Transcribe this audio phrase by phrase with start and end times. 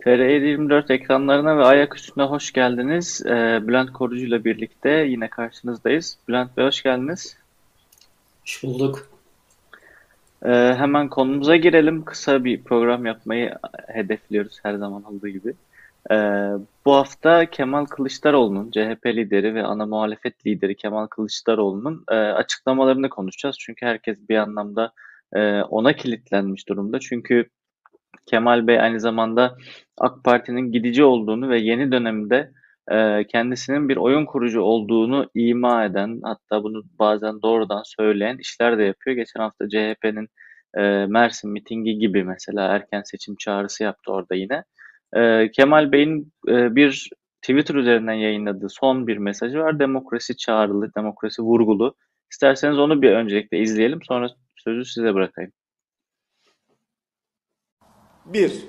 [0.00, 3.22] TR24 ekranlarına ve ayak üstüne hoş geldiniz.
[3.26, 6.18] Ee, Bülent Korucu ile birlikte yine karşınızdayız.
[6.28, 7.36] Bülent Bey hoş geldiniz.
[8.42, 9.08] Hoş bulduk.
[10.44, 10.48] Ee,
[10.78, 12.04] hemen konumuza girelim.
[12.04, 13.54] Kısa bir program yapmayı
[13.86, 15.54] hedefliyoruz her zaman olduğu gibi.
[16.10, 16.14] Ee,
[16.84, 23.56] bu hafta Kemal Kılıçdaroğlu'nun, CHP lideri ve ana muhalefet lideri Kemal Kılıçdaroğlu'nun e, açıklamalarını konuşacağız.
[23.58, 24.92] Çünkü herkes bir anlamda
[25.32, 27.00] e, ona kilitlenmiş durumda.
[27.00, 27.48] Çünkü
[28.26, 29.56] Kemal Bey aynı zamanda
[29.98, 32.50] AK Parti'nin gidici olduğunu ve yeni dönemde
[32.90, 38.82] e, kendisinin bir oyun kurucu olduğunu ima eden hatta bunu bazen doğrudan söyleyen işler de
[38.82, 39.16] yapıyor.
[39.16, 40.28] Geçen hafta CHP'nin
[40.76, 44.64] e, Mersin mitingi gibi mesela erken seçim çağrısı yaptı orada yine.
[45.16, 47.10] E, Kemal Bey'in bir
[47.42, 49.78] Twitter üzerinden yayınladığı son bir mesajı var.
[49.78, 51.94] Demokrasi çağrılı, demokrasi vurgulu.
[52.32, 55.52] İsterseniz onu bir öncelikle izleyelim sonra sözü size bırakayım.
[58.32, 58.66] 1.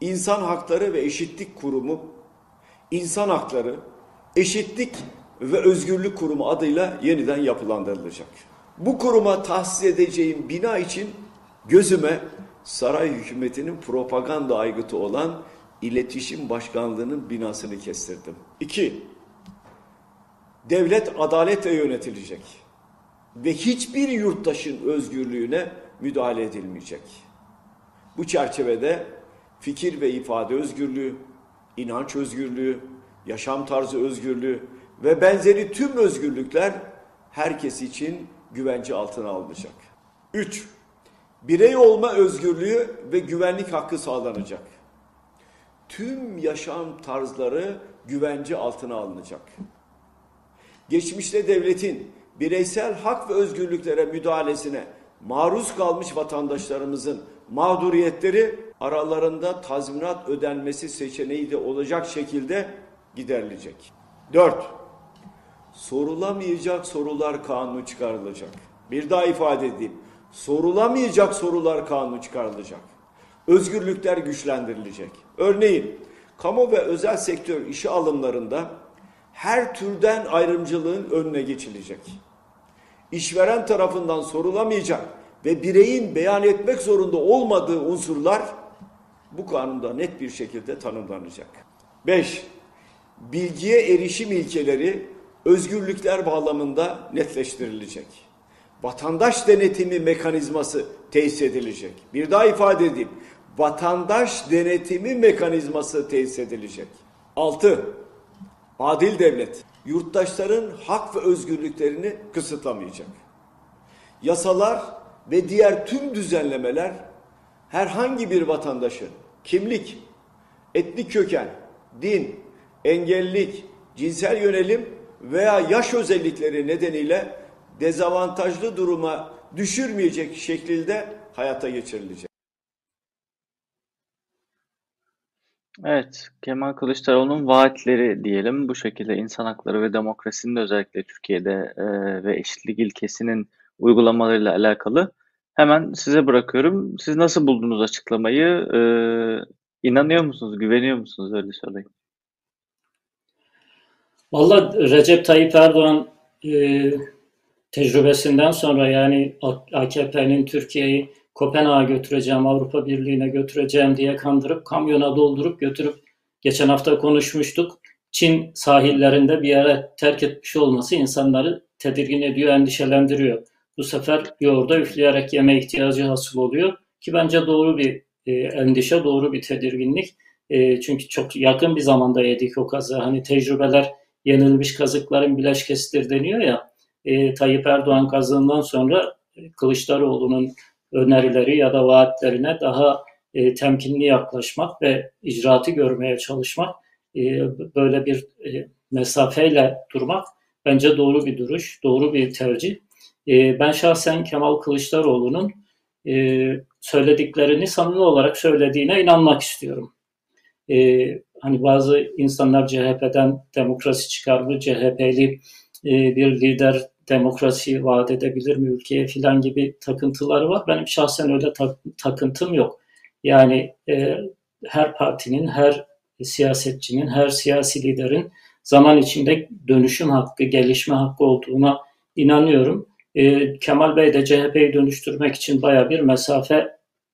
[0.00, 2.00] İnsan Hakları ve Eşitlik Kurumu,
[2.90, 3.76] İnsan Hakları,
[4.36, 4.94] Eşitlik
[5.40, 8.28] ve Özgürlük Kurumu adıyla yeniden yapılandırılacak.
[8.78, 11.10] Bu kuruma tahsis edeceğim bina için
[11.68, 12.20] gözüme
[12.64, 15.42] saray hükümetinin propaganda aygıtı olan
[15.82, 18.34] İletişim Başkanlığı'nın binasını kestirdim.
[18.60, 19.02] 2.
[20.70, 22.42] Devlet adaletle yönetilecek
[23.36, 27.02] ve hiçbir yurttaşın özgürlüğüne müdahale edilmeyecek.
[28.16, 29.06] Bu çerçevede
[29.60, 31.16] fikir ve ifade özgürlüğü,
[31.76, 32.80] inanç özgürlüğü,
[33.26, 34.62] yaşam tarzı özgürlüğü
[35.04, 36.72] ve benzeri tüm özgürlükler
[37.30, 39.72] herkes için güvence altına alınacak.
[40.34, 40.68] 3.
[41.42, 44.62] Birey olma özgürlüğü ve güvenlik hakkı sağlanacak.
[45.88, 49.42] Tüm yaşam tarzları güvence altına alınacak.
[50.88, 54.84] Geçmişte devletin bireysel hak ve özgürlüklere müdahalesine
[55.26, 62.68] maruz kalmış vatandaşlarımızın mağduriyetleri aralarında tazminat ödenmesi seçeneği de olacak şekilde
[63.16, 63.92] giderilecek.
[64.32, 64.54] 4.
[65.72, 68.50] Sorulamayacak sorular kanunu çıkarılacak.
[68.90, 69.92] Bir daha ifade edeyim.
[70.32, 72.80] Sorulamayacak sorular kanunu çıkarılacak.
[73.46, 75.10] Özgürlükler güçlendirilecek.
[75.38, 76.00] Örneğin
[76.38, 78.70] kamu ve özel sektör işe alımlarında
[79.32, 82.00] her türden ayrımcılığın önüne geçilecek.
[83.12, 88.42] İşveren tarafından sorulamayacak ve bireyin beyan etmek zorunda olmadığı unsurlar
[89.32, 91.48] bu kanunda net bir şekilde tanımlanacak.
[92.06, 92.46] 5.
[93.32, 95.06] Bilgiye erişim ilkeleri
[95.44, 98.06] özgürlükler bağlamında netleştirilecek.
[98.82, 101.92] Vatandaş denetimi mekanizması tesis edilecek.
[102.14, 103.08] Bir daha ifade edeyim.
[103.58, 106.88] Vatandaş denetimi mekanizması tesis edilecek.
[107.36, 107.86] 6.
[108.78, 113.06] Adil devlet yurttaşların hak ve özgürlüklerini kısıtlamayacak.
[114.22, 116.92] Yasalar ve diğer tüm düzenlemeler
[117.68, 119.08] herhangi bir vatandaşın
[119.44, 119.98] kimlik,
[120.74, 121.48] etnik köken,
[122.02, 122.40] din,
[122.84, 123.64] engellilik,
[123.96, 124.88] cinsel yönelim
[125.20, 127.36] veya yaş özellikleri nedeniyle
[127.80, 132.30] dezavantajlı duruma düşürmeyecek şekilde hayata geçirilecek.
[135.84, 141.84] Evet, Kemal Kılıçdaroğlu'nun vaatleri diyelim bu şekilde insan hakları ve demokrasinin de özellikle Türkiye'de e,
[142.24, 143.50] ve eşitlik ilkesinin
[143.80, 145.12] uygulamalarıyla alakalı
[145.54, 146.98] hemen size bırakıyorum.
[146.98, 148.46] Siz nasıl buldunuz açıklamayı?
[148.74, 148.80] E,
[149.82, 151.90] inanıyor musunuz, güveniyor musunuz öyle söyleyeyim.
[154.32, 156.06] Valla Recep Tayyip Erdoğan
[156.44, 156.90] e,
[157.72, 159.36] tecrübesinden sonra yani
[159.72, 165.94] AKP'nin Türkiye'yi Kopenhag'a götüreceğim, Avrupa Birliği'ne götüreceğim diye kandırıp kamyona doldurup götürüp
[166.40, 167.80] geçen hafta konuşmuştuk.
[168.12, 173.42] Çin sahillerinde bir yere terk etmiş olması insanları tedirgin ediyor, endişelendiriyor.
[173.78, 179.32] Bu sefer yoğurda üfleyerek yeme ihtiyacı hasıl oluyor ki bence doğru bir e, endişe, doğru
[179.32, 180.14] bir tedirginlik.
[180.50, 182.98] E, çünkü çok yakın bir zamanda yedik o kazı.
[182.98, 183.90] Hani tecrübeler
[184.24, 186.70] yenilmiş kazıkların bileşkesidir deniyor ya.
[187.04, 189.16] E, Tayyip Erdoğan kazığından sonra
[189.56, 190.52] Kılıçdaroğlu'nun
[190.92, 196.74] önerileri ya da vaatlerine daha e, temkinli yaklaşmak ve icraatı görmeye çalışmak,
[197.16, 197.20] e,
[197.76, 200.24] böyle bir e, mesafeyle durmak
[200.64, 202.76] bence doğru bir duruş, doğru bir tercih.
[203.28, 205.52] E, ben şahsen Kemal Kılıçdaroğlu'nun
[206.06, 206.46] e,
[206.80, 209.94] söylediklerini samimi olarak söylediğine inanmak istiyorum.
[210.70, 211.08] E,
[211.40, 215.40] hani bazı insanlar CHP'den demokrasi çıkardı, CHP'li
[215.84, 220.66] e, bir lider demokrasi vaat edebilir mi ülkeye filan gibi takıntıları var.
[220.68, 222.80] Benim şahsen öyle tak, takıntım yok.
[223.24, 224.16] Yani e,
[224.66, 225.86] her partinin, her
[226.22, 228.32] siyasetçinin, her siyasi liderin
[228.62, 231.78] zaman içinde dönüşüm hakkı, gelişme hakkı olduğuna
[232.16, 232.89] inanıyorum.
[233.14, 236.68] E, Kemal Bey de CHP'yi dönüştürmek için baya bir mesafe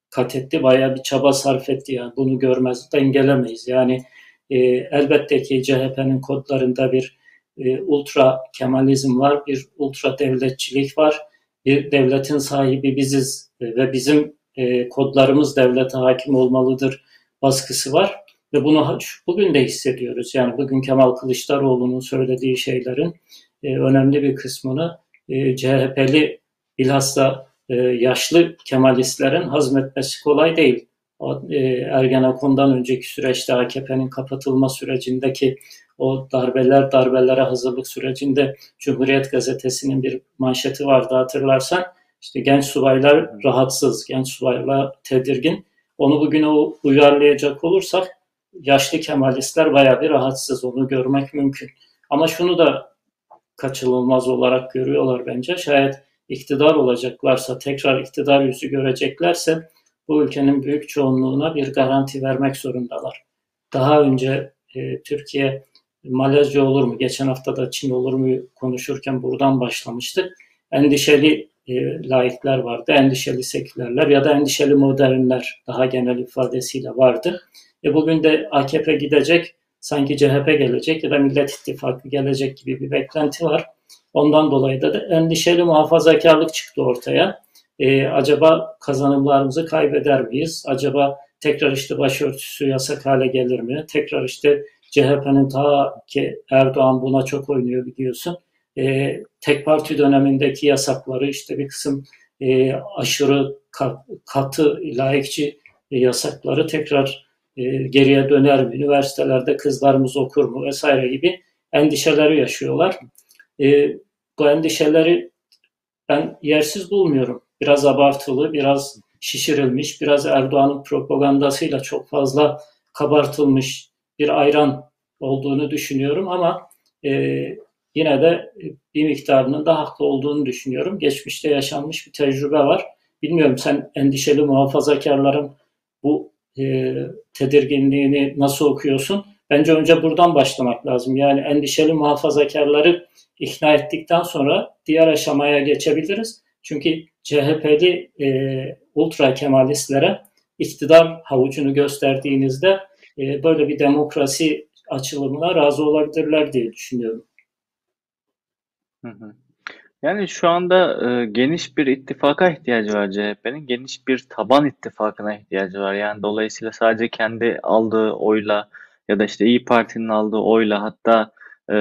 [0.09, 0.63] kat etti.
[0.63, 1.93] Bayağı bir çaba sarf etti.
[1.93, 3.67] Yani bunu görmez, dengelemeyiz.
[3.67, 4.03] Yani
[4.49, 4.57] e,
[4.91, 7.17] elbette ki CHP'nin kodlarında bir
[7.57, 11.21] e, ultra kemalizm var, bir ultra devletçilik var.
[11.65, 17.03] Bir devletin sahibi biziz ve bizim e, kodlarımız devlete hakim olmalıdır
[17.41, 18.15] baskısı var.
[18.53, 20.35] Ve bunu bugün de hissediyoruz.
[20.35, 23.15] Yani bugün Kemal Kılıçdaroğlu'nun söylediği şeylerin
[23.63, 24.97] e, önemli bir kısmını
[25.29, 26.39] e, CHP'li
[26.77, 30.87] bilhassa e, yaşlı Kemalistlerin hazmetmesi kolay değil.
[31.19, 31.57] O, e,
[31.91, 35.57] Ergenekon'dan önceki süreçte AKP'nin kapatılma sürecindeki
[35.97, 41.83] o darbeler darbelere hazırlık sürecinde Cumhuriyet Gazetesi'nin bir manşeti vardı hatırlarsan.
[42.21, 45.65] İşte genç subaylar rahatsız, genç subaylar tedirgin.
[45.97, 46.47] Onu bugüne
[46.83, 48.07] uyarlayacak olursak
[48.53, 50.63] yaşlı Kemalistler baya bir rahatsız.
[50.63, 51.69] Onu görmek mümkün.
[52.09, 52.96] Ama şunu da
[53.57, 55.57] kaçınılmaz olarak görüyorlar bence.
[55.57, 55.95] Şayet
[56.29, 59.69] iktidar olacaklarsa, tekrar iktidar yüzü göreceklerse
[60.07, 63.23] bu ülkenin büyük çoğunluğuna bir garanti vermek zorundalar.
[63.73, 65.63] Daha önce e, Türkiye
[66.03, 66.97] Malezya olur mu?
[66.97, 70.37] Geçen hafta da Çin olur mu konuşurken buradan başlamıştık.
[70.71, 71.73] Endişeli e,
[72.09, 77.41] laikler vardı, endişeli sekülerler ya da endişeli modernler daha genel ifadesiyle vardı.
[77.83, 82.91] E bugün de AKP gidecek, sanki CHP gelecek ya da Millet İttifakı gelecek gibi bir
[82.91, 83.65] beklenti var.
[84.13, 87.43] Ondan dolayı da, endişeli muhafazakarlık çıktı ortaya.
[87.79, 90.65] E, acaba kazanımlarımızı kaybeder miyiz?
[90.67, 93.85] Acaba tekrar işte başörtüsü yasak hale gelir mi?
[93.87, 98.37] Tekrar işte CHP'nin ta ki Erdoğan buna çok oynuyor biliyorsun.
[98.77, 102.03] E, tek parti dönemindeki yasakları işte bir kısım
[102.41, 103.55] e, aşırı
[104.25, 105.59] katı laikçi
[105.91, 107.26] yasakları tekrar e,
[107.89, 108.75] geriye döner mi?
[108.75, 110.65] Üniversitelerde kızlarımız okur mu?
[110.65, 111.41] Vesaire gibi
[111.73, 112.99] endişeleri yaşıyorlar.
[113.59, 113.97] E,
[114.39, 115.31] bu endişeleri
[116.09, 117.43] ben yersiz bulmuyorum.
[117.61, 122.61] Biraz abartılı, biraz şişirilmiş, biraz Erdoğan'ın propagandasıyla çok fazla
[122.93, 123.89] kabartılmış
[124.19, 124.89] bir ayran
[125.19, 126.69] olduğunu düşünüyorum ama
[127.05, 127.11] e,
[127.95, 128.53] yine de
[128.95, 130.99] bir miktarının da haklı olduğunu düşünüyorum.
[130.99, 132.85] Geçmişte yaşanmış bir tecrübe var.
[133.21, 135.51] Bilmiyorum sen endişeli muhafazakarların
[136.03, 136.95] bu e,
[137.33, 139.25] tedirginliğini nasıl okuyorsun?
[139.49, 141.15] Bence önce buradan başlamak lazım.
[141.15, 143.07] Yani endişeli muhafazakarları
[143.39, 146.43] ikna ettikten sonra diğer aşamaya geçebiliriz.
[146.63, 148.27] Çünkü CHP'li e,
[148.95, 150.21] ultra kemalistlere
[150.59, 152.79] iktidar havucunu gösterdiğinizde
[153.17, 157.25] e, böyle bir demokrasi açılımına razı olabilirler diye düşünüyorum.
[159.05, 159.35] Hı hı.
[160.03, 163.67] Yani şu anda e, geniş bir ittifaka ihtiyacı var CHP'nin.
[163.67, 165.93] Geniş bir taban ittifakına ihtiyacı var.
[165.93, 168.69] Yani dolayısıyla sadece kendi aldığı oyla
[169.09, 171.31] ya da işte İyi Parti'nin aldığı oyla hatta
[171.71, 171.75] e,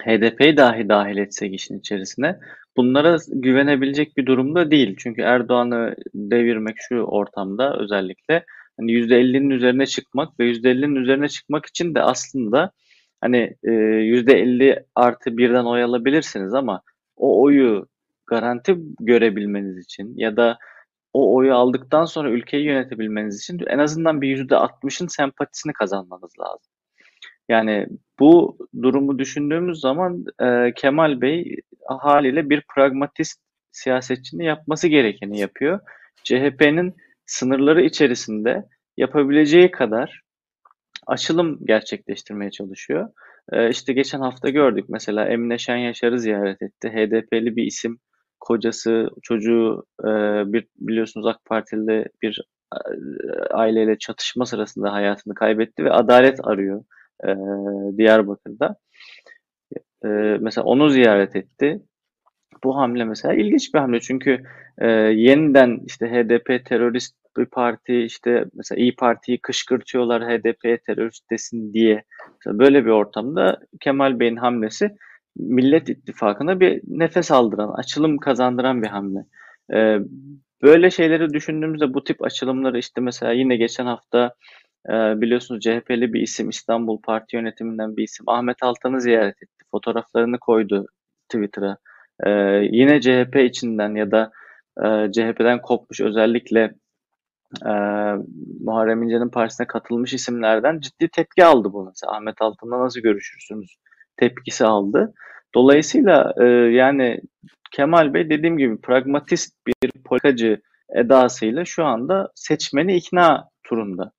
[0.00, 2.38] HDP'yi dahi dahil etsek işin içerisine
[2.76, 4.96] bunlara güvenebilecek bir durumda değil.
[4.98, 8.44] Çünkü Erdoğan'ı devirmek şu ortamda özellikle
[8.80, 12.72] hani %50'nin üzerine çıkmak ve %50'nin üzerine çıkmak için de aslında
[13.22, 16.82] hani e, %50 artı birden oy alabilirsiniz ama
[17.16, 17.86] o oyu
[18.26, 20.58] garanti görebilmeniz için ya da
[21.12, 26.72] o oyu aldıktan sonra ülkeyi yönetebilmeniz için en azından bir %60'ın sempatisini kazanmanız lazım.
[27.48, 27.86] Yani
[28.18, 31.56] bu durumu düşündüğümüz zaman e, Kemal Bey
[31.88, 35.80] haliyle bir pragmatist siyasetçinin yapması gerekeni yapıyor.
[36.24, 36.94] CHP'nin
[37.26, 38.64] sınırları içerisinde
[38.96, 40.20] yapabileceği kadar
[41.06, 43.08] açılım gerçekleştirmeye çalışıyor.
[43.52, 46.88] Ee, işte geçen hafta gördük mesela Emine Şen Yaşar'ı ziyaret etti.
[46.88, 47.98] HDP'li bir isim
[48.40, 50.08] kocası, çocuğu e,
[50.52, 52.40] bir biliyorsunuz AK Partili bir
[52.74, 52.78] e,
[53.50, 56.84] aileyle çatışma sırasında hayatını kaybetti ve adalet arıyor
[57.24, 57.28] e,
[57.98, 58.76] Diyarbakır'da.
[60.04, 60.08] E,
[60.40, 61.82] mesela onu ziyaret etti.
[62.64, 64.42] Bu hamle mesela ilginç bir hamle çünkü
[64.78, 71.72] e, yeniden işte HDP terörist bir parti işte mesela İyi Parti'yi kışkırtıyorlar HDP'ye terörist desin
[71.72, 72.04] diye.
[72.38, 74.96] Mesela böyle bir ortamda Kemal Bey'in hamlesi
[75.36, 79.18] Millet İttifakı'na bir nefes aldıran, açılım kazandıran bir hamle.
[79.74, 79.98] Ee,
[80.62, 84.34] böyle şeyleri düşündüğümüzde bu tip açılımları işte mesela yine geçen hafta
[84.88, 89.64] e, biliyorsunuz CHP'li bir isim İstanbul Parti yönetiminden bir isim Ahmet Altan'ı ziyaret etti.
[89.70, 90.86] Fotoğraflarını koydu
[91.28, 91.76] Twitter'a.
[92.26, 92.30] Ee,
[92.70, 94.32] yine CHP içinden ya da
[94.84, 96.74] e, CHP'den kopmuş özellikle
[97.66, 97.72] e,
[98.64, 102.16] Muharrem İnce'nin partisine katılmış isimlerden ciddi tepki aldı bu mesela.
[102.16, 103.76] Ahmet Altan'la nasıl görüşürsünüz
[104.16, 105.14] tepkisi aldı.
[105.54, 107.20] Dolayısıyla e, yani
[107.72, 110.60] Kemal Bey dediğim gibi pragmatist bir politikacı
[110.96, 114.12] edasıyla şu anda seçmeni ikna turunda.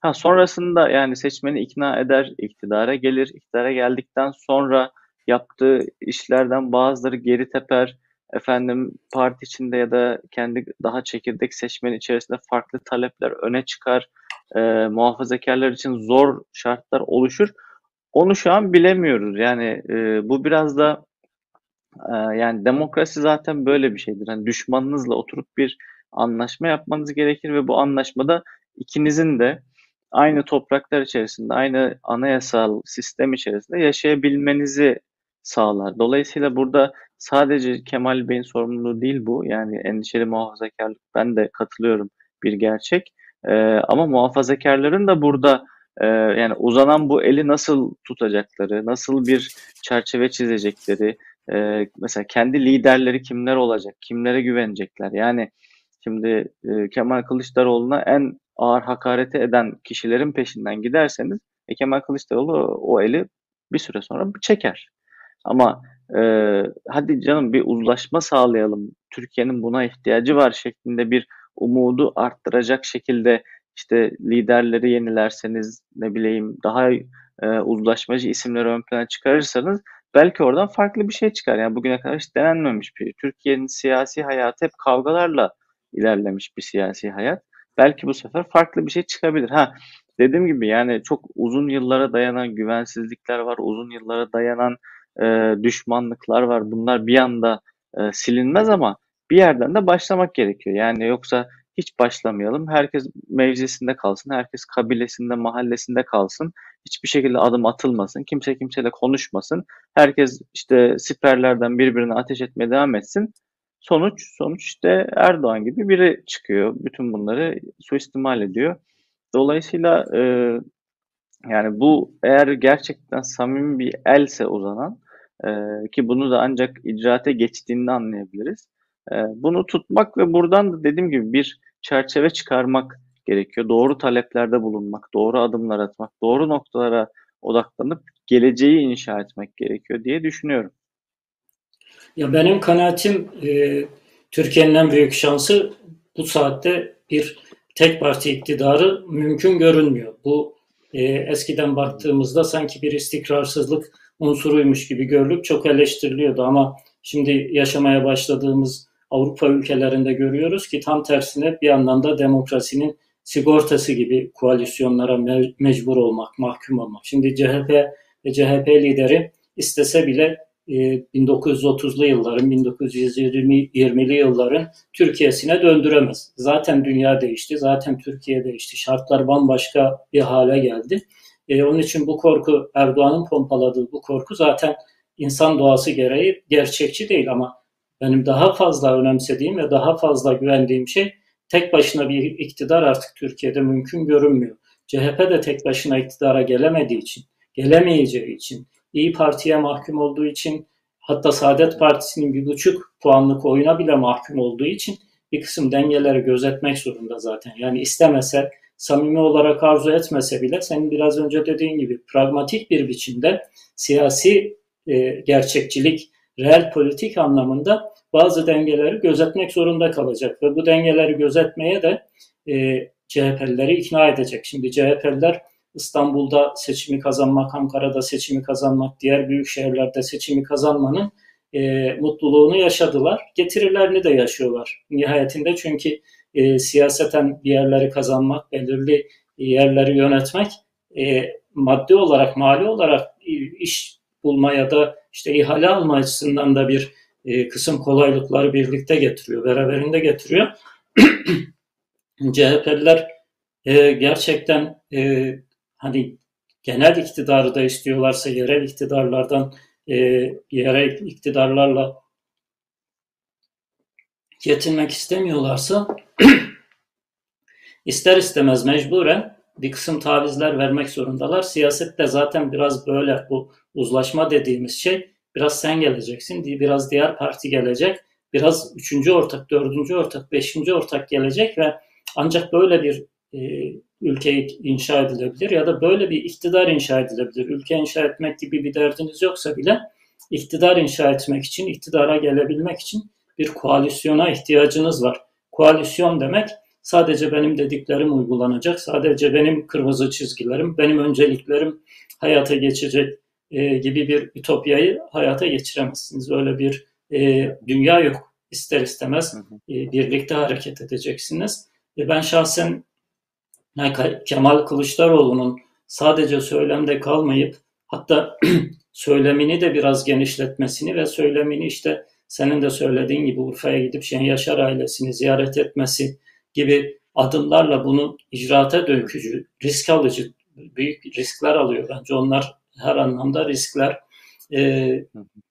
[0.00, 3.30] Ha sonrasında yani seçmeni ikna eder, iktidara gelir.
[3.34, 4.90] İktidara geldikten sonra
[5.26, 7.96] yaptığı işlerden bazıları geri teper.
[8.32, 14.08] Efendim parti içinde ya da kendi daha çekirdek seçmen içerisinde farklı talepler öne çıkar.
[14.56, 17.48] E, muhafazakarlar için zor şartlar oluşur.
[18.12, 19.38] Onu şu an bilemiyoruz.
[19.38, 21.04] Yani e, bu biraz da
[22.08, 24.28] e, yani demokrasi zaten böyle bir şeydir.
[24.28, 25.76] Yani düşmanınızla oturup bir
[26.12, 28.42] anlaşma yapmanız gerekir ve bu anlaşmada
[28.76, 29.62] ikinizin de
[30.10, 35.00] aynı topraklar içerisinde, aynı anayasal sistem içerisinde yaşayabilmenizi
[35.42, 35.98] sağlar.
[35.98, 39.44] Dolayısıyla burada sadece Kemal Bey'in sorumluluğu değil bu.
[39.44, 42.10] Yani endişeli muhafazakarlık ben de katılıyorum
[42.42, 43.12] bir gerçek.
[43.48, 43.54] Ee,
[43.88, 45.64] ama muhafazakarların da burada
[46.00, 51.16] e, yani uzanan bu eli nasıl tutacakları, nasıl bir çerçeve çizecekleri,
[51.52, 55.12] e, mesela kendi liderleri kimler olacak, kimlere güvenecekler.
[55.12, 55.50] Yani
[56.04, 63.00] şimdi e, Kemal Kılıçdaroğlu'na en ağır hakareti eden kişilerin peşinden giderseniz e, Kemal Kılıçdaroğlu o
[63.00, 63.24] eli
[63.72, 64.88] bir süre sonra çeker.
[65.44, 65.82] Ama
[66.18, 66.22] e,
[66.88, 68.90] hadi canım bir uzlaşma sağlayalım.
[69.10, 71.26] Türkiye'nin buna ihtiyacı var şeklinde bir
[71.56, 73.42] umudu arttıracak şekilde
[73.76, 76.90] işte liderleri yenilerseniz ne bileyim daha
[77.42, 79.82] e, uzlaşmacı isimleri ön plana çıkarırsanız
[80.14, 81.58] belki oradan farklı bir şey çıkar.
[81.58, 83.12] Yani bugüne kadar hiç denenmemiş bir.
[83.20, 85.50] Türkiye'nin siyasi hayatı hep kavgalarla
[85.92, 87.42] ilerlemiş bir siyasi hayat.
[87.78, 89.50] Belki bu sefer farklı bir şey çıkabilir.
[89.50, 89.74] Ha
[90.20, 94.76] dediğim gibi yani çok uzun yıllara dayanan güvensizlikler var, uzun yıllara dayanan
[95.22, 96.70] e, düşmanlıklar var.
[96.70, 97.60] Bunlar bir anda
[97.98, 98.96] e, silinmez ama
[99.30, 100.76] bir yerden de başlamak gerekiyor.
[100.76, 101.48] Yani yoksa
[101.78, 102.68] hiç başlamayalım.
[102.68, 104.30] Herkes mevzisinde kalsın.
[104.34, 106.52] Herkes kabilesinde, mahallesinde kalsın.
[106.86, 108.24] Hiçbir şekilde adım atılmasın.
[108.24, 109.64] Kimse kimseyle konuşmasın.
[109.94, 113.34] Herkes işte siperlerden birbirine ateş etmeye devam etsin.
[113.80, 116.74] Sonuç, sonuç işte Erdoğan gibi biri çıkıyor.
[116.76, 118.76] Bütün bunları suistimal ediyor.
[119.34, 120.20] Dolayısıyla e,
[121.48, 124.98] yani bu eğer gerçekten samimi bir else uzanan
[125.44, 125.48] e,
[125.92, 128.68] ki bunu da ancak icraate geçtiğinde anlayabiliriz.
[129.12, 133.68] E, bunu tutmak ve buradan da dediğim gibi bir çerçeve çıkarmak gerekiyor.
[133.68, 137.08] Doğru taleplerde bulunmak, doğru adımlar atmak, doğru noktalara
[137.42, 140.70] odaklanıp geleceği inşa etmek gerekiyor diye düşünüyorum.
[142.16, 143.84] Ya benim kanaatim e,
[144.30, 145.72] Türkiye'nin en büyük şansı
[146.16, 147.38] bu saatte bir
[147.74, 150.14] tek parti iktidarı mümkün görünmüyor.
[150.24, 150.59] Bu
[150.92, 158.90] e, eskiden baktığımızda sanki bir istikrarsızlık unsuruymuş gibi görülüp çok eleştiriliyordu ama şimdi yaşamaya başladığımız
[159.10, 165.96] Avrupa ülkelerinde görüyoruz ki tam tersine bir yandan da demokrasinin sigortası gibi koalisyonlara me- mecbur
[165.96, 167.00] olmak, mahkum olmak.
[167.04, 167.70] Şimdi CHP
[168.24, 170.38] ve CHP lideri istese bile
[170.70, 176.32] 1930'lu e, yılların, 1920'li yılların Türkiye'sine döndüremez.
[176.36, 178.76] Zaten dünya değişti, zaten Türkiye değişti.
[178.76, 181.02] Şartlar bambaşka bir hale geldi.
[181.48, 184.76] E, onun için bu korku, Erdoğan'ın pompaladığı bu korku zaten
[185.18, 187.56] insan doğası gereği gerçekçi değil ama
[188.00, 191.14] benim daha fazla önemsediğim ve daha fazla güvendiğim şey
[191.48, 194.56] tek başına bir iktidar artık Türkiye'de mümkün görünmüyor.
[194.86, 197.24] CHP de tek başına iktidara gelemediği için,
[197.54, 200.66] gelemeyeceği için, İyi Parti'ye mahkum olduğu için,
[201.00, 204.98] hatta Saadet Partisi'nin bir buçuk puanlık oyuna bile mahkum olduğu için
[205.32, 207.52] bir kısım dengeleri gözetmek zorunda zaten.
[207.58, 213.42] Yani istemese, samimi olarak arzu etmese bile senin biraz önce dediğin gibi pragmatik bir biçimde
[213.76, 214.56] siyasi
[214.86, 222.02] e, gerçekçilik, reel politik anlamında bazı dengeleri gözetmek zorunda kalacak ve bu dengeleri gözetmeye de
[222.48, 224.44] e, CHP'lileri ikna edecek.
[224.44, 225.42] Şimdi CHP'liler
[225.74, 231.12] İstanbul'da seçimi kazanmak, Ankara'da seçimi kazanmak, diğer büyük şehirlerde seçimi kazanmanın
[231.52, 233.20] e, mutluluğunu yaşadılar.
[233.34, 236.00] Getirilerini de yaşıyorlar nihayetinde çünkü
[236.34, 239.08] e, siyaseten bir yerleri kazanmak, belirli
[239.38, 240.46] yerleri yönetmek
[240.98, 241.24] e,
[241.54, 243.08] maddi olarak, mali olarak
[243.58, 246.92] iş bulma ya da işte ihale alma açısından da bir
[247.24, 250.48] e, kısım kolaylıkları birlikte getiriyor, beraberinde getiriyor.
[252.32, 253.08] CHP'liler
[253.64, 255.32] e, gerçekten e,
[255.80, 256.16] hani
[256.62, 259.54] genel iktidarı da istiyorlarsa yerel iktidarlardan
[259.88, 259.96] e,
[260.50, 261.96] yerel iktidarlarla
[264.44, 265.86] yetinmek istemiyorlarsa
[267.84, 271.42] ister istemez mecburen bir kısım tavizler vermek zorundalar.
[271.42, 277.98] Siyasette zaten biraz böyle bu uzlaşma dediğimiz şey biraz sen geleceksin, biraz diğer parti gelecek,
[278.32, 281.74] biraz üçüncü ortak, dördüncü ortak, beşinci ortak gelecek ve
[282.16, 283.04] ancak böyle bir
[284.00, 287.48] ülke inşa edilebilir ya da böyle bir iktidar inşa edilebilir.
[287.48, 289.78] Ülke inşa etmek gibi bir derdiniz yoksa bile
[290.30, 293.02] iktidar inşa etmek için, iktidara gelebilmek için
[293.38, 295.20] bir koalisyona ihtiyacınız var.
[295.52, 296.48] Koalisyon demek
[296.82, 301.80] sadece benim dediklerim uygulanacak, sadece benim kırmızı çizgilerim, benim önceliklerim
[302.18, 303.18] hayata geçecek
[303.50, 306.30] e, gibi bir ütopyayı hayata geçiremezsiniz.
[306.30, 308.34] Öyle bir e, dünya yok.
[308.50, 309.34] İster istemez
[309.68, 311.68] e, birlikte hareket edeceksiniz.
[311.98, 312.84] E, ben şahsen
[314.26, 318.36] Kemal Kılıçdaroğlu'nun sadece söylemde kalmayıp hatta
[318.92, 324.58] söylemini de biraz genişletmesini ve söylemini işte senin de söylediğin gibi Urfa'ya gidip Şen Yaşar
[324.58, 326.18] ailesini ziyaret etmesi
[326.54, 331.88] gibi adımlarla bunu icraata dökücü, risk alıcı, büyük riskler alıyor.
[331.88, 333.98] Bence onlar her anlamda riskler.
[334.52, 334.90] E,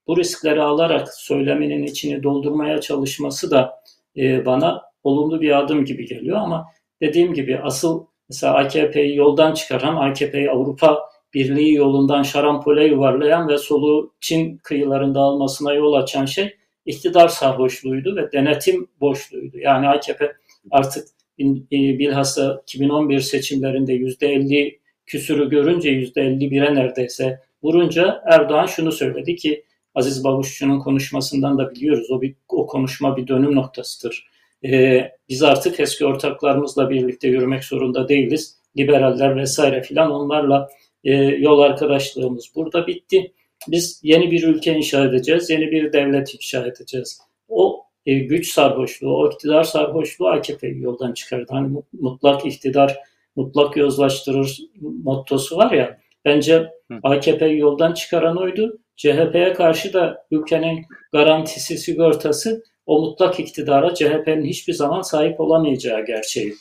[0.08, 3.82] bu riskleri alarak söyleminin içini doldurmaya çalışması da
[4.18, 6.68] e, bana olumlu bir adım gibi geliyor ama
[7.02, 14.14] dediğim gibi asıl mesela AKP'yi yoldan çıkaran, AKP'yi Avrupa Birliği yolundan şarampole yuvarlayan ve soluğu
[14.20, 19.58] Çin kıyılarında almasına yol açan şey iktidar sarhoşluğuydu ve denetim boşluğuydu.
[19.58, 20.34] Yani AKP
[20.72, 21.08] artık
[21.40, 29.66] e, bilhassa 2011 seçimlerinde %50 küsürü görünce %51'e neredeyse vurunca Erdoğan şunu söyledi ki
[29.96, 32.12] Aziz Babuşçu'nun konuşmasından da biliyoruz.
[32.12, 34.29] O, bir, o konuşma bir dönüm noktasıdır.
[34.66, 38.60] Ee, biz artık eski ortaklarımızla birlikte yürümek zorunda değiliz.
[38.78, 40.70] Liberaller vesaire filan onlarla
[41.04, 43.32] e, yol arkadaşlığımız burada bitti.
[43.68, 47.22] Biz yeni bir ülke inşa edeceğiz, yeni bir devlet inşa edeceğiz.
[47.48, 51.48] O e, güç sarhoşluğu, o iktidar sarhoşluğu AKP'yi yoldan çıkardı.
[51.50, 52.98] Hani mutlak iktidar,
[53.36, 54.60] mutlak yozlaştırır
[55.04, 56.00] mottosu var ya.
[56.26, 56.68] Bence
[57.04, 58.80] AKP'yi yoldan çıkaran oydu.
[58.96, 66.54] CHP'ye karşı da ülkenin garantisi, sigortası o mutlak iktidara CHP'nin hiçbir zaman sahip olamayacağı gerçeği.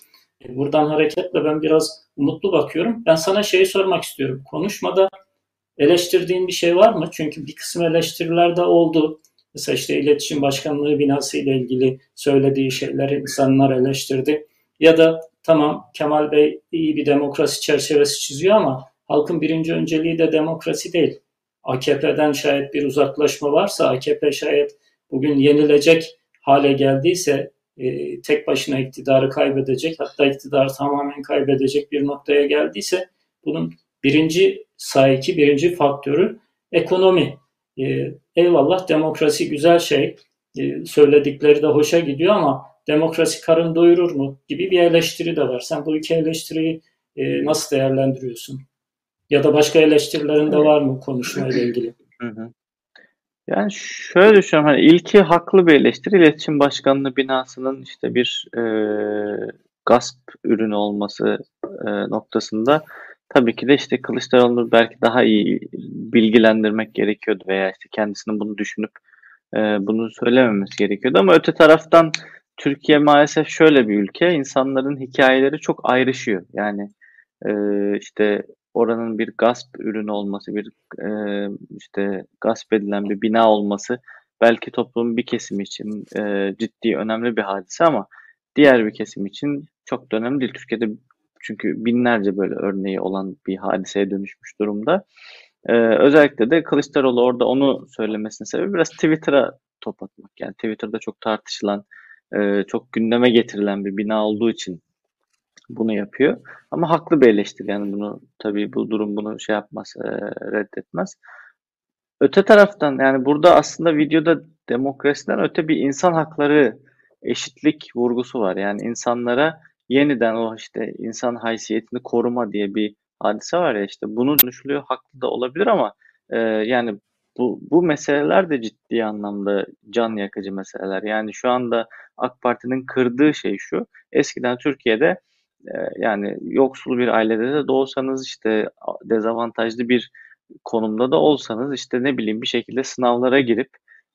[0.45, 3.03] E, buradan hareketle ben biraz umutlu bakıyorum.
[3.07, 4.43] Ben sana şeyi sormak istiyorum.
[4.51, 5.09] Konuşmada
[5.79, 7.09] eleştirdiğin bir şey var mı?
[7.13, 9.21] Çünkü bir kısım eleştiriler de oldu.
[9.55, 14.47] Mesela işte iletişim başkanlığı binası ile ilgili söylediği şeyleri insanlar eleştirdi.
[14.81, 20.33] Ya da tamam Kemal Bey iyi bir demokrasi çerçevesi çiziyor ama halkın birinci önceliği de
[20.33, 21.21] demokrasi değil.
[21.65, 24.79] AKP'den şayet bir uzaklaşma varsa, AKP şayet
[25.11, 32.47] bugün yenilecek hale geldiyse, e, tek başına iktidarı kaybedecek, hatta iktidarı tamamen kaybedecek bir noktaya
[32.47, 33.09] geldiyse,
[33.45, 33.73] bunun
[34.05, 36.39] birinci sayki, birinci faktörü
[36.73, 37.37] ekonomi.
[37.81, 40.17] E, eyvallah demokrasi güzel şey,
[40.59, 45.61] e, söyledikleri de hoşa gidiyor ama demokrasi karın doyurur mu gibi bir eleştiri de var.
[45.61, 46.81] Sen bu iki eleştiriyi
[47.17, 48.61] e, nasıl değerlendiriyorsun?
[49.31, 51.95] Ya da başka eleştirilerin de var mı konuşmayla ilgili?
[53.49, 56.17] Yani şöyle düşünüyorum hani ilki haklı bir eleştiri.
[56.17, 58.63] İletişim başkanlığı binasının işte bir e,
[59.87, 61.39] gasp ürünü olması
[61.87, 62.85] e, noktasında
[63.29, 65.61] tabii ki de işte Kılıçdaroğlu'nu belki daha iyi
[66.13, 68.91] bilgilendirmek gerekiyordu veya işte kendisinin bunu düşünüp
[69.55, 71.19] e, bunu söylememesi gerekiyordu.
[71.19, 72.13] Ama öte taraftan
[72.57, 74.33] Türkiye maalesef şöyle bir ülke.
[74.33, 76.43] İnsanların hikayeleri çok ayrışıyor.
[76.53, 76.91] Yani
[77.47, 77.53] e,
[77.99, 78.43] işte
[78.75, 80.69] oranın bir gasp ürünü olması, bir
[81.05, 81.11] e,
[81.79, 83.99] işte gasp edilen bir bina olması
[84.41, 88.07] belki toplumun bir kesimi için e, ciddi önemli bir hadise ama
[88.57, 90.53] diğer bir kesim için çok da önemli değil.
[90.53, 90.89] Türkiye'de
[91.41, 95.05] çünkü binlerce böyle örneği olan bir hadiseye dönüşmüş durumda.
[95.67, 100.31] Ee, özellikle de Kılıçdaroğlu orada onu söylemesinin sebebi biraz Twitter'a top atmak.
[100.41, 101.85] Yani Twitter'da çok tartışılan,
[102.37, 104.83] e, çok gündeme getirilen bir bina olduğu için
[105.69, 106.37] bunu yapıyor.
[106.71, 110.09] Ama haklı bir eleştiri yani bunu tabii bu durum bunu şey yapmaz, e,
[110.53, 111.15] reddetmez.
[112.21, 116.79] Öte taraftan yani burada aslında videoda demokrasiden öte bir insan hakları
[117.23, 118.57] eşitlik vurgusu var.
[118.57, 124.37] Yani insanlara yeniden o işte insan haysiyetini koruma diye bir hadise var ya işte bunu
[124.43, 125.93] konuşuluyor haklı da olabilir ama
[126.31, 126.99] e, yani
[127.39, 131.03] bu, bu meseleler de ciddi anlamda can yakıcı meseleler.
[131.03, 133.87] Yani şu anda AK Parti'nin kırdığı şey şu.
[134.13, 135.21] Eskiden Türkiye'de
[135.99, 138.71] yani yoksul bir ailede de doğsanız işte
[139.05, 140.11] dezavantajlı bir
[140.65, 143.69] konumda da olsanız işte ne bileyim bir şekilde sınavlara girip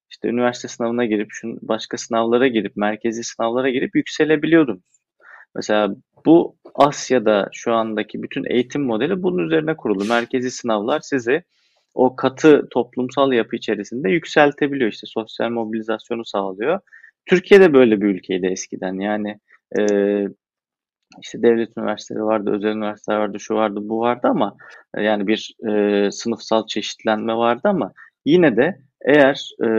[0.10, 5.02] işte üniversite sınavına girip şun başka sınavlara girip merkezi sınavlara girip yükselebiliyordunuz.
[5.56, 10.06] Mesela bu Asya'da şu andaki bütün eğitim modeli bunun üzerine kurulu.
[10.06, 11.44] Merkezi sınavlar sizi
[11.94, 14.92] o katı toplumsal yapı içerisinde yükseltebiliyor.
[14.92, 16.80] İşte sosyal mobilizasyonu sağlıyor.
[17.26, 18.94] Türkiye'de böyle bir ülkeydi eskiden.
[18.94, 19.40] Yani
[19.80, 19.84] e,
[21.22, 24.56] işte devlet üniversiteleri vardı, özel üniversiteler vardı, şu vardı, bu vardı ama
[24.98, 27.94] e, yani bir e, sınıfsal çeşitlenme vardı ama
[28.26, 29.70] yine de eğer e,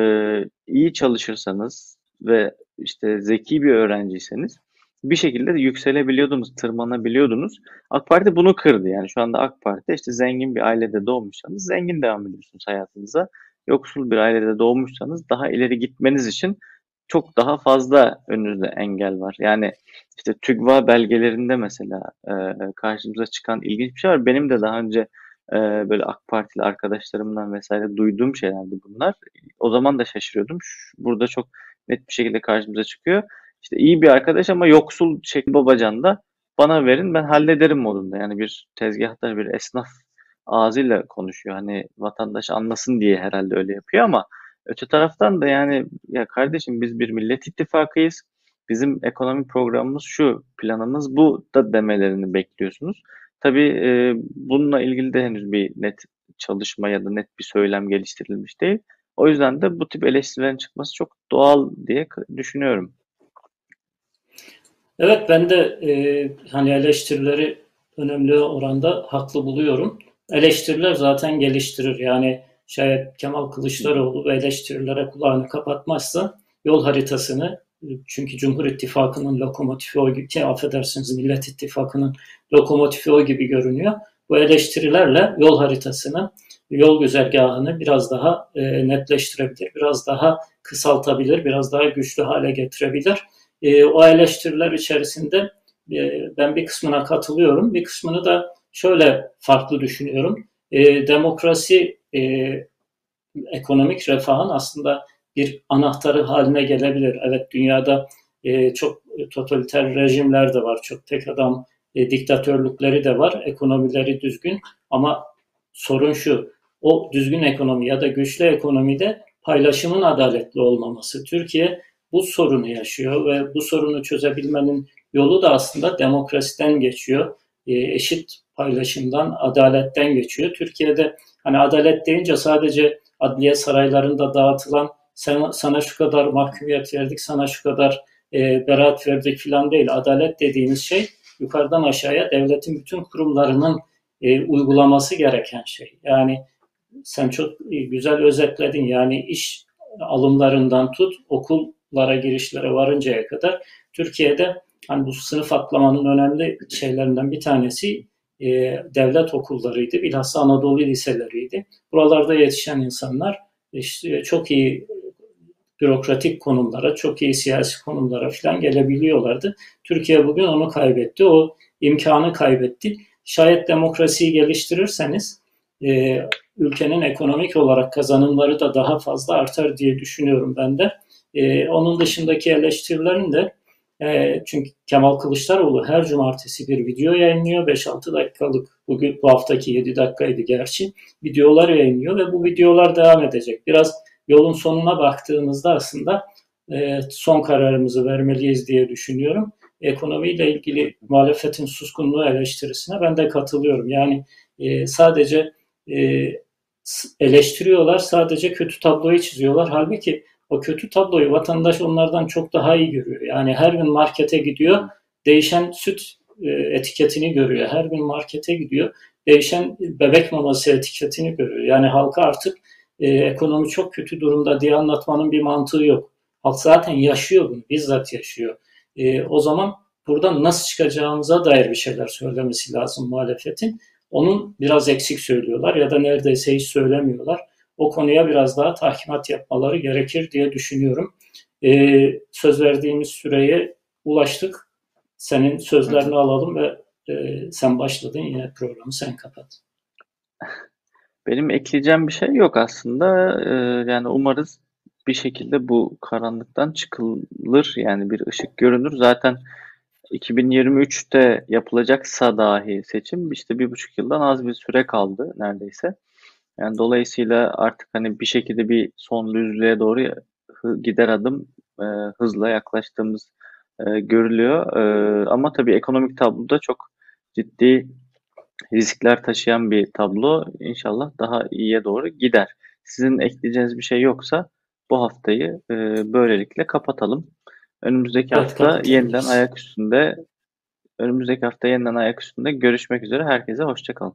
[0.67, 4.59] iyi çalışırsanız ve işte zeki bir öğrenciyseniz
[5.05, 7.61] bir şekilde de yükselebiliyordunuz, tırmanabiliyordunuz.
[7.91, 8.89] AK Parti bunu kırdı.
[8.89, 13.29] Yani şu anda AK Parti işte zengin bir ailede doğmuşsanız zengin devam ediyorsunuz hayatınıza.
[13.67, 16.59] Yoksul bir ailede doğmuşsanız daha ileri gitmeniz için
[17.09, 19.37] çok daha fazla önünüzde engel var.
[19.39, 19.73] Yani
[20.19, 22.33] işte TÜGVA belgelerinde mesela e,
[22.77, 24.27] karşımıza çıkan ilginç bir şey var.
[24.27, 25.01] Benim de daha önce
[25.53, 25.57] e,
[25.89, 29.15] böyle AK Partili arkadaşlarımdan vesaire duyduğum şeylerdi bunlar.
[29.59, 30.59] O zaman da şaşırıyordum.
[30.99, 31.49] Burada çok
[31.89, 33.23] net bir şekilde karşımıza çıkıyor.
[33.63, 36.23] İşte iyi bir arkadaş ama yoksul Şekil Babacan da
[36.59, 38.17] bana verin ben hallederim modunda.
[38.19, 39.87] Yani bir tezgahtar, bir esnaf
[40.47, 41.57] ağzıyla konuşuyor.
[41.57, 44.27] Hani vatandaş anlasın diye herhalde öyle yapıyor ama
[44.67, 48.23] öte taraftan da yani ya kardeşim biz bir millet ittifakıyız.
[48.69, 53.03] Bizim ekonomi programımız şu, planımız bu da demelerini bekliyorsunuz.
[53.41, 56.03] Tabii e, bununla ilgili de henüz bir net
[56.39, 58.79] çalışma ya da net bir söylem geliştirilmiş değil.
[59.17, 62.93] O yüzden de bu tip eleştirilerin çıkması çok doğal diye düşünüyorum.
[64.99, 65.93] Evet ben de e,
[66.51, 67.59] hani eleştirileri
[67.97, 69.99] önemli oranda haklı buluyorum.
[70.31, 71.99] Eleştiriler zaten geliştirir.
[71.99, 77.65] Yani şayet Kemal Kılıçdaroğlu ve eleştirilere kulağını kapatmazsa yol haritasını
[78.07, 82.15] çünkü Cumhur İttifakı'nın lokomotifi o gibi ki affedersiniz Millet İttifakı'nın
[82.53, 83.93] lokomotifi o gibi görünüyor.
[84.29, 86.31] Bu eleştirilerle yol haritasını,
[86.71, 93.19] yol güzergahını biraz daha e, netleştirebilir, biraz daha kısaltabilir, biraz daha güçlü hale getirebilir.
[93.63, 95.53] E, o eleştiriler içerisinde
[95.93, 100.47] e, ben bir kısmına katılıyorum, bir kısmını da şöyle farklı düşünüyorum.
[100.71, 102.21] E, demokrasi e,
[103.53, 107.19] ekonomik refahın aslında bir anahtarı haline gelebilir.
[107.29, 108.09] Evet dünyada
[108.45, 114.61] e, çok totaliter rejimler de var, çok tek adam e, diktatörlükleri de var, ekonomileri düzgün
[114.91, 115.25] ama
[115.73, 121.25] sorun şu, o düzgün ekonomi ya da güçlü ekonomide paylaşımın adaletli olmaması.
[121.25, 127.37] Türkiye bu sorunu yaşıyor ve bu sorunu çözebilmenin yolu da aslında demokrasiden geçiyor.
[127.67, 130.55] E, eşit paylaşımdan, adaletten geçiyor.
[130.55, 137.47] Türkiye'de hani adalet deyince sadece adliye saraylarında dağıtılan sana, sana şu kadar mahkumiyet verdik, sana
[137.47, 139.87] şu kadar e, beraat verdik filan değil.
[139.91, 141.09] Adalet dediğimiz şey
[141.41, 143.81] yukarıdan aşağıya devletin bütün kurumlarının
[144.23, 145.99] e, uygulaması gereken şey.
[146.03, 146.39] Yani
[147.05, 148.85] sen çok güzel özetledin.
[148.85, 149.65] Yani iş
[150.01, 153.63] alımlarından tut okullara girişlere varıncaya kadar
[153.93, 158.07] Türkiye'de hani bu sınıf atlamanın önemli şeylerinden bir tanesi
[158.41, 158.47] e,
[158.95, 160.03] devlet okullarıydı.
[160.03, 161.67] Bilhassa Anadolu liseleriydi.
[161.93, 163.39] Buralarda yetişen insanlar
[163.73, 164.87] işte çok iyi
[165.81, 169.57] bürokratik konumlara, çok iyi siyasi konumlara falan gelebiliyorlardı.
[169.85, 171.25] Türkiye bugün onu kaybetti.
[171.25, 172.97] O imkanı kaybetti.
[173.25, 175.41] Şayet demokrasiyi geliştirirseniz
[175.83, 176.19] e,
[176.57, 180.93] ülkenin ekonomik olarak kazanımları da daha fazla artar diye düşünüyorum ben de.
[181.35, 183.55] E, onun dışındaki eleştirilerin de
[184.03, 187.69] e, çünkü Kemal Kılıçdaroğlu her cumartesi bir video yayınlıyor.
[187.69, 190.93] 5-6 dakikalık bugün bu haftaki 7 dakikaydı gerçi.
[191.25, 193.67] Videolar yayınlıyor ve bu videolar devam edecek.
[193.67, 193.95] Biraz
[194.29, 196.27] yolun sonuna baktığımızda aslında
[196.73, 199.53] e, son kararımızı vermeliyiz diye düşünüyorum.
[199.81, 203.89] Ekonomiyle ilgili muhalefetin suskunluğu eleştirisine ben de katılıyorum.
[203.89, 204.25] Yani
[204.59, 205.53] e, sadece
[205.91, 205.97] e,
[207.21, 209.71] eleştiriyorlar, sadece kötü tabloyu çiziyorlar.
[209.71, 213.23] Halbuki o kötü tabloyu vatandaş onlardan çok daha iyi görüyor.
[213.23, 214.89] Yani her gün markete gidiyor,
[215.27, 216.03] değişen süt
[216.43, 217.69] e, etiketini görüyor.
[217.69, 218.95] Her gün markete gidiyor,
[219.27, 221.65] değişen bebek maması etiketini görüyor.
[221.65, 222.59] Yani halka artık
[222.99, 226.11] e, ekonomi çok kötü durumda diye anlatmanın bir mantığı yok.
[226.43, 228.57] Halk zaten yaşıyor bunu, bizzat yaşıyor.
[228.97, 229.75] E, o zaman
[230.07, 233.81] buradan nasıl çıkacağımıza dair bir şeyler söylemesi lazım muhalefetin.
[234.11, 237.41] Onun biraz eksik söylüyorlar ya da neredeyse hiç söylemiyorlar.
[237.77, 241.15] O konuya biraz daha tahkimat yapmaları gerekir diye düşünüyorum.
[241.65, 241.71] E,
[242.33, 244.69] söz verdiğimiz süreye ulaştık.
[245.17, 246.83] Senin sözlerini alalım ve
[247.13, 249.61] e, sen başladın yine programı sen kapat.
[251.27, 253.41] Benim ekleyeceğim bir şey yok aslında.
[253.45, 254.61] Ee, yani umarız
[255.07, 257.75] bir şekilde bu karanlıktan çıkılır.
[257.77, 258.97] Yani bir ışık görünür.
[258.97, 259.37] Zaten
[260.11, 265.95] 2023'te yapılacaksa dahi seçim işte bir buçuk yıldan az bir süre kaldı neredeyse.
[266.59, 270.15] Yani dolayısıyla artık hani bir şekilde bir son düzlüğe doğru
[270.83, 271.49] gider adım
[271.81, 271.85] e,
[272.19, 273.33] hızla yaklaştığımız
[273.81, 274.77] e, görülüyor.
[274.77, 276.91] E, ama tabii ekonomik tabloda çok
[277.35, 277.87] ciddi
[278.73, 282.55] riskler taşıyan bir tablo inşallah daha iyiye doğru gider.
[282.85, 284.49] Sizin ekleyeceğiniz bir şey yoksa
[284.91, 285.75] bu haftayı e,
[286.13, 287.27] böylelikle kapatalım.
[287.83, 290.17] Önümüzdeki evet, hafta yeniden ayak üstünde
[290.99, 293.25] önümüzdeki hafta yeniden ayak üstünde görüşmek üzere.
[293.25, 294.15] Herkese hoşçakalın.